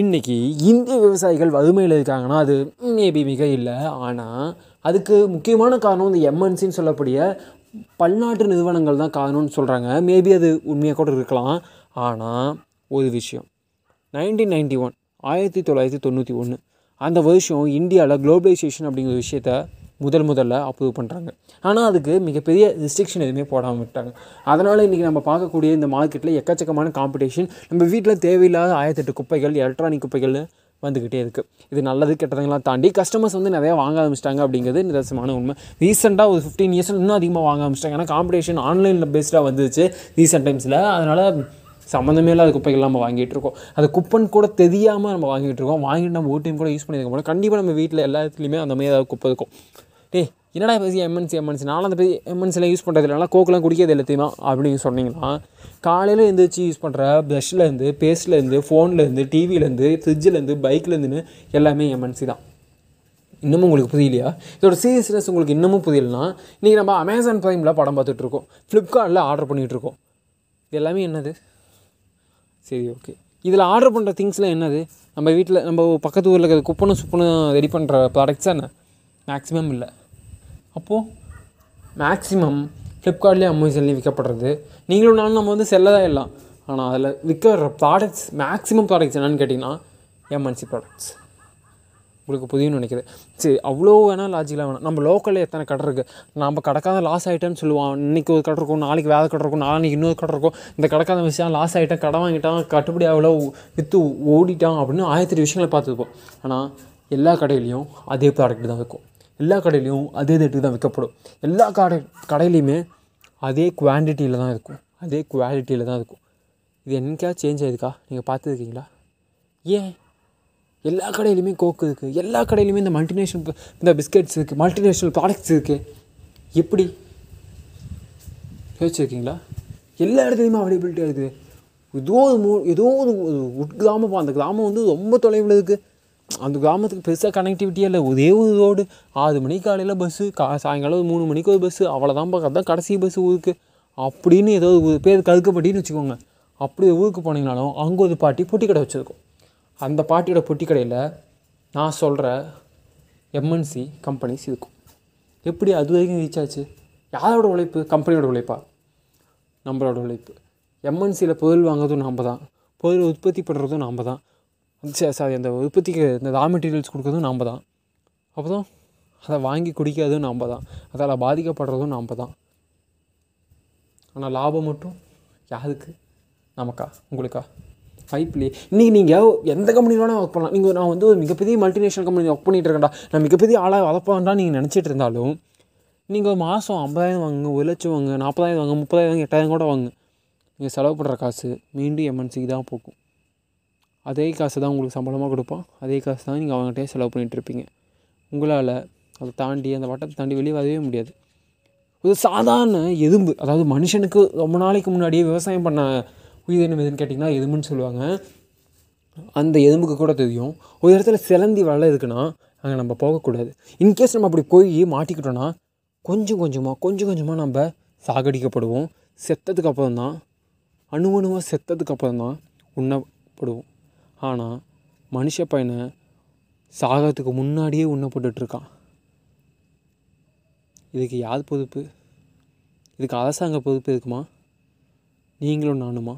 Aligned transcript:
இன்றைக்கி 0.00 0.34
இந்திய 0.70 0.94
விவசாயிகள் 1.00 1.50
வறுமையில் 1.54 1.94
இருக்காங்கன்னா 1.96 2.36
அது 2.44 2.54
மேபி 2.98 3.22
மிக 3.30 3.46
இல்லை. 3.56 3.74
ஆனால் 4.06 4.46
அதுக்கு 4.88 5.16
முக்கியமான 5.28 5.78
காரணம் 5.78 6.08
இந்த 6.10 6.20
எம்என்சின்னு 6.30 6.76
சொல்லக்கூடிய 6.76 7.18
பல்நாட்டு 8.02 8.44
நிறுவனங்கள் 8.52 9.00
தான் 9.02 9.12
காரணம்னு 9.18 9.52
சொல்கிறாங்க 9.56 9.88
மேபி 10.08 10.32
அது 10.38 10.50
உண்மையாக 10.72 10.98
கூட 11.00 11.12
இருக்கலாம். 11.18 11.60
ஆனால் 12.06 12.48
ஒரு 12.96 13.10
விஷயம். 13.18 13.46
நைன்டீன் 14.14 14.52
நைன்டி 14.54 14.78
ஒன் 14.84 14.94
ஆயிரத்தி 15.32 15.62
தொள்ளாயிரத்தி 15.68 16.00
தொண்ணூற்றி 16.06 16.36
ஒன்று 16.42 16.56
அந்த 17.00 17.20
வருஷம் 17.28 17.66
இந்தியாவில் 17.80 18.22
குளோபலைசேஷன் 18.24 18.88
அப்படிங்கிற 18.88 19.16
விஷயத்த 19.22 19.52
முதல் 20.06 20.26
முதல்ல 20.30 20.54
அப்ரூவ் 20.70 20.94
பண்ணுறாங்க 20.98 21.30
ஆனால் 21.68 21.86
அதுக்கு 21.90 22.14
மிகப்பெரிய 22.28 22.64
ரிஸ்ட்ரிக்ஷன் 22.84 23.24
எதுவுமே 23.26 23.44
போடாமல் 23.52 23.80
விட்டாங்க. 23.82 24.10
அதனால் 24.52 24.84
இன்றைக்கி 24.86 25.06
நம்ம 25.10 25.22
பார்க்கக்கூடிய 25.30 25.70
இந்த 25.78 25.88
மார்க்கெட்டில் 25.94 26.36
எக்கச்சக்கமான 26.40 26.92
காம்படிஷன் 26.98 27.48
நம்ம 27.70 27.88
வீட்டில் 27.94 28.20
தேவையில்லாத 28.26 28.74
ஆயிரத்தெட்டு 28.80 29.14
குப்பைகள் 29.20 29.56
எலக்ட்ரானிக் 29.64 30.04
குப்பைகள் 30.06 30.36
வந்துக்கிட்டே 30.82 31.18
இருக்குது 31.24 31.46
இது 31.72 31.80
நல்லது 31.88 32.12
கெட்டதுங்களாம் 32.20 32.64
தாண்டி 32.68 32.88
கஸ்டமர்ஸ் 32.98 33.36
வந்து 33.38 33.50
நிறையா 33.56 33.74
வாங்க 33.80 33.96
ஆரம்பிச்சிட்டாங்க 34.02 34.40
அப்படிங்கிறது 34.44 34.80
நிதர்சனமான 34.88 35.34
உண்மை. 35.40 35.54
ரீசெண்டாக 35.82 36.32
ஒரு 36.32 36.40
ஃபிஃப்டீன் 36.44 36.72
இயர்ஸ் 36.76 36.90
இன்னும் 37.00 37.18
அதிகமாக 37.18 37.44
வாங்க 37.48 37.62
ஆரம்பிச்சிட்டாங்க. 37.64 37.98
ஏன்னா 37.98 38.08
காம்படிஷன் 38.14 38.60
ஆன்லைனில் 38.70 39.10
பேஸ்டாக 39.16 39.42
வந்துச்சு 39.48 39.84
ரீசெண்ட் 40.20 40.46
டைம்ஸில் 40.48 40.78
அதனால் 40.96 41.22
சம்மந்தமே 41.92 42.32
இல்லாத 42.34 42.50
குப்பைகள் 42.56 42.84
நம்ம 42.86 43.00
வாங்கிட்டு 43.04 43.34
இருக்கோம். 43.36 43.56
அது 43.78 43.86
குப்பன் 43.96 44.26
கூட 44.34 44.46
தெரியாமல் 44.62 45.14
நம்ம 45.14 45.26
வாங்கிட்டு 45.32 45.60
இருக்கோம். 45.62 45.82
வாங்கிட்டு 45.88 46.16
நம்ம 46.18 46.30
ஒரு 46.34 46.42
டைம் 46.44 46.60
கூட 46.60 46.68
யூஸ் 46.74 46.86
பண்ணியிருக்க 46.88 47.12
மாட்டோம். 47.12 47.30
கண்டிப்பாக 47.30 47.60
நம்ம 47.62 47.74
வீட்டில் 47.80 48.04
எல்லா 48.08 48.20
இடத்துலையுமே 48.24 48.60
அந்த 48.64 48.74
மாதிரி 48.76 48.90
ஏதாவது 48.92 49.08
குப்பை 49.12 49.28
இருக்கும். 49.30 49.50
டே 50.12 50.22
என்னடா 50.56 50.72
பேசி 50.82 50.98
எம்என்சி 51.04 51.36
எம்என்சி 51.40 51.66
நானும் 51.68 51.86
அந்த 51.88 51.96
பேசி 52.00 52.14
எம்என்சிலாம் 52.32 52.70
யூஸ் 52.72 52.84
பண்ணுறது 52.86 53.06
இல்லைனா 53.06 53.28
கோக்கெலாம் 53.34 53.62
குடிக்கிறது 53.66 53.94
எல்லாத்தையுமா 53.94 54.26
அப்படின்னு 54.48 54.80
சொன்னீங்கன்னா 54.86 55.28
காலையில் 55.86 56.22
எழுந்திரிச்சு 56.26 56.62
யூஸ் 56.68 56.82
பண்ணுற 56.82 57.04
ப்ரஷ்லேருந்து 57.30 57.86
பேஸ்ட்லேருந்து 58.02 58.58
ஃபோன்லேருந்து 58.66 59.22
டிவிலேருந்து 59.34 59.88
ஃப்ரிட்ஜிலேருந்து 60.02 60.56
பைக்லேருந்துன்னு 60.64 61.20
எல்லாமே 61.58 61.86
எம்என்சி 61.94 62.26
தான். 62.32 62.42
இன்னமும் 63.46 63.66
உங்களுக்கு 63.68 63.92
புரியலையா 63.94 64.28
இதோட 64.58 64.76
சீரியஸ்னஸ் 64.82 65.28
உங்களுக்கு 65.30 65.56
இன்னமும் 65.56 65.84
புரியலனா 65.86 66.24
இன்றைக்கி 66.58 66.76
நம்ம 66.80 66.98
அமேசான் 67.04 67.40
ப்ரைமில் 67.46 67.72
படம் 67.80 67.96
பார்த்துட்டு 67.98 68.22
இருக்கோம். 68.24 68.44
ஃப்ளிப்கார்ட்டில் 68.68 69.22
ஆர்டர் 69.30 69.48
பண்ணிகிட்டு 69.52 69.74
இருக்கோம். 69.76 69.96
இது 70.68 70.78
எல்லாமே 70.82 71.06
என்னது? 71.08 71.32
சரி 72.68 72.84
ஓகே 72.94 73.14
இதில் 73.48 73.64
ஆர்டர் 73.72 73.94
பண்ணுற 73.96 74.12
திங்ஸ்லாம் 74.20 74.54
என்னது? 74.58 74.82
நம்ம 75.16 75.28
வீட்டில் 75.38 75.62
நம்ம 75.70 75.88
பக்கத்து 76.06 76.30
ஊரில் 76.34 76.46
இருக்கிற 76.46 76.66
குப்பனும் 76.70 77.00
சுப்பனும் 77.02 77.40
ரெடி 77.56 77.70
பண்ணுற 77.74 78.04
ப்ராடக்ட்ஸ் 78.18 78.52
என்ன? 78.54 78.68
மேக்ஸிமம் 79.30 79.72
இல்லை. 79.74 79.88
அப்போது 80.78 81.08
மேக்ஸிமம் 82.02 82.60
ஃப்ளிப்கார்ட்லேயே 83.00 83.50
அமேசான்லேயும் 83.54 83.98
விற்கப்படுறது. 84.00 84.50
நீங்களும் 84.90 85.18
நானும் 85.20 85.38
நம்ம 85.38 85.50
வந்து 85.54 85.70
செல்ல 85.72 85.96
தான் 85.96 86.06
எல்லாம். 86.10 86.30
ஆனால் 86.70 86.86
அதில் 86.90 87.16
விற்கிற 87.28 87.72
ப்ராடக்ட்ஸ் 87.82 88.26
மேக்ஸிமம் 88.42 88.88
ப்ராடக்ட்ஸ் 88.90 89.18
என்னென்னு 89.18 89.42
கேட்டிங்கன்னா 89.42 89.72
எம்என்சி 90.36 90.66
ப்ராடக்ட்ஸ் 90.70 91.10
உங்களுக்கு 92.24 92.48
புதியன்னு 92.52 92.78
நினைக்கிறேன். 92.78 93.06
சரி 93.42 93.56
அவ்வளோ 93.68 93.94
வேணால் 94.08 94.32
லாஜிக்கலாக 94.34 94.66
வேணாம். 94.68 94.84
நம்ம 94.86 95.02
லோக்கலில் 95.06 95.44
எத்தனை 95.46 95.64
கடை 95.70 95.84
இருக்குது 95.86 96.10
நம்ம 96.42 96.62
கடக்காத 96.68 96.98
லாஸ் 97.08 97.26
ஆகிட்டேன்னு 97.30 97.60
சொல்லுவான் 97.62 98.04
இன்றைக்கி 98.08 98.30
ஒரு 98.36 98.44
கடை 98.48 98.58
இருக்கும் 98.60 98.82
நாளைக்கு 98.86 99.10
வேறு 99.14 99.32
கடை 99.32 99.42
இருக்கும் 99.44 99.64
நாளைக்கு 99.66 99.96
இன்னொரு 99.98 100.16
கடை 100.22 100.34
இருக்கும். 100.34 100.54
இந்த 100.78 100.86
கிடக்காத 100.92 101.20
விஷயம் 101.30 101.52
லாஸ் 101.58 101.74
ஆகிட்டேன் 101.78 102.02
கடை 102.04 102.20
வாங்கிட்டான் 102.24 102.60
கட்டுப்படி 102.74 103.08
அவ்வளோ 103.12 103.32
விற்று 103.78 104.00
ஓடிட்டான் 104.36 104.78
அப்படின்னு 104.82 105.08
ஆயிரத்தி 105.14 105.44
விஷயங்களை 105.46 105.70
பார்த்துருப்போம். 105.74 106.12
ஆனால் 106.46 106.68
எல்லா 107.16 107.34
கடையிலையும் 107.42 107.86
அதே 108.14 108.30
ப்ராடக்ட் 108.38 108.70
தான் 108.72 108.80
இருக்கும். 108.82 109.04
எல்லா 109.40 109.56
கடையிலையும் 109.64 110.06
அதே 110.20 110.34
ரேட்டுக்கு 110.40 110.64
தான் 110.66 110.74
விற்கப்படும். 110.76 111.12
எல்லா 111.46 111.66
கடை 111.78 111.98
கடையிலையுமே 112.32 112.78
அதே 113.48 113.66
குவான்டிட்டியில் 113.80 114.40
தான் 114.42 114.52
இருக்கும். 114.54 114.80
அதே 115.04 115.20
குவாலிட்டியில் 115.32 115.88
தான் 115.88 115.98
இருக்கும். 116.00 116.20
இது 116.86 116.94
என்னைக்கா 117.00 117.30
சேஞ்ச் 117.42 117.62
ஆகிருக்கா 117.64 117.90
நீங்கள் 118.08 118.26
பார்த்துருக்கீங்களா? 118.30 118.84
ஏன்? 119.64 119.90
எல்லா 120.84 121.08
கடையிலையுமே 121.16 121.52
கோக்கு 121.62 121.86
இருக்குது 121.88 122.14
எல்லா 122.22 122.40
கடையிலையுமே 122.50 122.82
இந்த 122.84 122.92
மல்டிநேஷ்னல் 122.98 123.58
இந்த 123.80 123.92
பிஸ்கெட்ஸ் 123.98 124.36
இருக்குது 124.38 124.60
மல்டிநேஷ்னல் 124.62 125.14
ப்ராடக்ட்ஸ் 125.18 125.52
இருக்குது 125.54 125.80
எப்படி? 126.62 126.84
யோசிச்சிருக்கீங்களா? 128.80 129.36
எல்லா 130.04 130.20
இடத்துலையுமே 130.26 130.60
அவைலபிலிட்டியாக 130.62 131.08
இருக்குது. 131.10 131.30
ஏதோ 131.94 132.18
ஒரு 132.26 132.36
மூ 132.44 132.50
ஏதோ 132.72 132.84
ஒரு 133.00 133.12
ஒரு 133.28 133.40
உட் 133.62 133.74
கிராமம் 133.80 134.20
அந்த 134.20 134.32
கிராமம் 134.38 134.66
வந்து 134.68 134.82
ரொம்ப 134.92 135.18
தொலைவில் 135.24 135.56
இருக்குது 135.56 135.80
அந்த 136.38 136.58
கிராமத்துக்கு 136.58 137.04
பெருசாக 137.08 137.32
கனெக்டிவிட்டியே 137.38 137.88
இல்லை. 137.90 138.00
ஒரே 138.00 138.30
ஒரு 138.30 138.56
ரோடு 138.56 138.86
ஆறு 139.12 139.40
மணிக்கு 139.40 139.70
காலையில் 139.70 140.00
பஸ்ஸு 140.02 140.32
கா 140.32 140.56
சாயங்காலம் 140.56 140.98
ஒரு 140.98 141.08
மூணு 141.08 141.24
மணிக்கு 141.24 141.52
ஒரு 141.54 141.60
பஸ்ஸு 141.66 141.84
அவ்வளோதான் 141.94 142.48
அதான் 142.48 142.68
கடைசி 142.70 142.96
பஸ்ஸு 142.96 143.16
ஊருக்கு. 143.16 143.54
அப்படின்னு 143.96 144.48
ஏதோ 144.48 144.80
ஒரு 144.80 144.98
பேர் 145.02 145.26
கருக்கப்பட்டின்னு 145.28 145.82
வச்சுக்கோங்க. 145.82 146.18
அப்படி 146.56 146.90
ஊருக்கு 146.90 147.20
போனீங்கனாலும் 147.20 147.74
அங்கே 147.74 148.02
ஒரு 148.02 148.16
பாட்டி 148.16 148.42
பொட்டி 148.42 148.66
கடை 148.66 148.82
வச்சுருக்கோம். 148.82 149.20
அந்த 149.78 150.04
பாட்டியோட 150.08 150.40
பொட்டி 150.48 150.66
கடையில் 150.66 151.12
நான் 151.72 151.90
சொல்கிற 151.90 152.44
எம்என்சி 153.32 153.88
கம்பெனிஸ் 154.06 154.46
இருக்கும். 154.46 154.70
எப்படி 155.42 155.72
அது 155.72 155.92
வரைக்கும் 155.92 156.20
ரீச் 156.20 156.40
ஆச்சு? 156.40 156.66
யாரோட 157.10 157.46
உழைப்பு? 157.48 157.86
கம்பெனியோட 157.90 158.26
உழைப்பா? 158.32 158.58
நம்மளோட 159.64 159.94
உழைப்பு. 159.94 160.32
எம்என்சியில் 160.82 161.32
பொருள் 161.32 161.64
வாங்குறதும் 161.64 162.04
நாம் 162.04 162.14
தான் 162.14 162.40
பொருள் 162.76 163.00
உற்பத்தி 163.00 163.42
பண்ணுறதும் 163.42 163.82
நாம் 163.84 163.94
தான் 163.94 164.20
சரி 164.84 165.14
சாரி. 165.18 165.34
அந்த 165.38 165.50
உற்பத்திக்கு 165.58 166.04
இந்த 166.20 166.30
ரா 166.36 166.44
மெட்டீரியல்ஸ் 166.52 166.92
கொடுக்குறதும் 166.92 167.26
நாம் 167.26 167.42
தான். 167.50 167.60
அப்போ 168.36 168.48
தான் 168.54 168.64
அதை 169.22 169.36
வாங்கி 169.48 169.70
குடிக்காததும் 169.78 170.24
நாம் 170.26 170.40
தான். 170.52 170.64
அதால் 170.92 171.20
பாதிக்கப்படுறதும் 171.24 171.92
நாம் 171.94 172.08
தான். 172.22 172.32
ஆனால் 174.16 174.32
லாபம் 174.36 174.66
மட்டும் 174.70 174.94
யாருக்கு? 175.52 175.90
நமக்கா? 176.56 176.86
உங்களுக்கா? 177.10 177.42
வாய்ப்பில்லையே 178.12 178.52
இன்றைக்கி 178.72 178.92
நீங்கள் 178.96 179.28
எந்த 179.54 179.68
கம்பெனியில் 179.76 180.02
வேணால் 180.02 180.20
ஒர்க் 180.22 180.34
பண்ணலாம். 180.34 180.54
நீங்கள் 180.56 180.74
நான் 180.78 180.90
வந்து 180.92 181.06
ஒரு 181.10 181.18
மிகப்பெரிய 181.22 181.54
மல்டிநேஷனல் 181.64 182.06
கம்பெனி 182.08 182.32
ஒர்க் 182.32 182.46
பண்ணிகிட்டு 182.46 182.68
இருக்கேன்டா. 182.68 182.90
நான் 183.12 183.24
மிகப்பெரிய 183.26 183.56
ஆளாக 183.64 183.84
வளர்ப்பான்டா 183.88 184.34
நீங்கள் 184.40 184.56
நினச்சிட்டு 184.58 184.90
இருந்தாலும் 184.90 185.32
நீங்கள் 186.08 186.32
ஒரு 186.32 186.40
மாதம் 186.46 186.80
ஐம்பதாயிரம் 186.86 187.22
வாங்குங்க 187.24 187.52
ஒரு 187.58 187.66
லட்சம் 187.70 187.94
வாங்க 187.94 188.16
நாற்பதாயிரம் 188.24 188.62
வாங்க 188.62 188.74
முப்பதாயிரம் 188.82 189.12
வாங்க 189.12 189.26
எட்டாயிரம் 189.26 189.54
கூட 189.54 189.64
வாங்க 189.70 189.86
நீங்கள் 190.58 190.74
செலவு 190.76 190.96
பண்ணுற 190.98 191.14
காசு 191.22 191.50
மீண்டும் 191.78 192.08
எம்என்சிக்கு 192.10 192.50
தான் 192.54 192.68
போகும். 192.72 192.96
அதே 194.10 194.26
காசு 194.38 194.56
தான் 194.62 194.70
உங்களுக்கு 194.72 194.96
சம்பளமாக 194.98 195.30
கொடுப்பான் 195.32 195.64
அதே 195.84 195.98
காசு 196.04 196.22
தான் 196.28 196.38
நீங்கள் 196.40 196.56
அவங்ககிட்டயே 196.56 196.88
செலவு 196.92 197.10
பண்ணிகிட்ருப்பீங்க 197.14 197.64
உங்களால் 198.32 198.72
அதை 199.20 199.30
தாண்டி 199.40 199.70
அந்த 199.78 199.88
வட்டத்தை 199.90 200.14
தாண்டி 200.20 200.34
வெளியே 200.38 200.54
வரவே 200.58 200.78
முடியாது. 200.86 201.10
ஒரு 202.04 202.14
சாதாரண 202.26 202.76
எறும்பு 203.06 203.32
அதாவது 203.42 203.64
மனுஷனுக்கு 203.74 204.20
ரொம்ப 204.42 204.56
நாளைக்கு 204.62 204.90
முன்னாடியே 204.94 205.24
விவசாயம் 205.28 205.66
பண்ண 205.66 205.80
உயிரினம் 206.48 206.80
எதுன்னு 206.82 207.00
கேட்டிங்கன்னா 207.00 207.30
எதும்புன்னு 207.38 207.68
சொல்லுவாங்க. 207.70 208.02
அந்த 209.40 209.56
எறும்புக்கு 209.66 209.96
கூட 210.02 210.12
தெரியும். 210.22 210.52
ஒரு 210.82 210.90
இடத்துல 210.96 211.18
சிலந்தி 211.28 211.62
வலை 211.68 211.88
இருக்குன்னா 211.92 212.20
அங்கே 212.62 212.76
நம்ம 212.80 212.92
போகக்கூடாது. 213.02 213.50
இன்கேஸ் 213.84 214.14
நம்ம 214.16 214.28
அப்படி 214.30 214.44
போய் 214.54 214.80
மாட்டிக்கிட்டோன்னா 214.94 215.46
கொஞ்சம் 216.04 216.40
கொஞ்சமாக 216.42 216.76
கொஞ்சம் 216.84 217.08
கொஞ்சமாக 217.10 217.38
நம்ம 217.44 217.66
சாகடிக்கப்படுவோம். 218.04 218.86
செத்ததுக்கு 219.20 219.70
அப்புறம் 219.70 219.98
தான் 220.00 220.14
அணு 220.92 221.10
அணுவாக 221.18 221.42
செத்ததுக்கு 221.50 221.92
அப்புறம் 221.94 222.22
தான் 222.22 222.36
உண்ணப்படுவோம். 222.76 223.66
ஆனால் 224.22 224.56
மனுஷ 225.12 225.42
பையனை 225.42 225.78
சாகிறதுக்கு 226.80 227.32
முன்னாடியே 227.32 227.84
உண்ணப்பட்டுட்ருக்கான். 227.84 228.68
இதுக்கு 230.92 231.18
யார் 231.18 231.44
பொறுப்பு? 231.44 231.80
இதுக்கு 232.96 233.16
அரசாங்க 233.16 233.60
பொறுப்பு 233.60 233.92
இருக்குமா 233.92 234.20
நீங்களும் 235.38 235.80
நானுமா? 235.80 236.14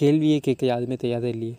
கேள்வியே 0.00 0.38
கேட்க 0.38 0.66
யாருமே 0.66 0.96
தெரியாதே 0.96 1.28
இல்லையே. 1.28 1.56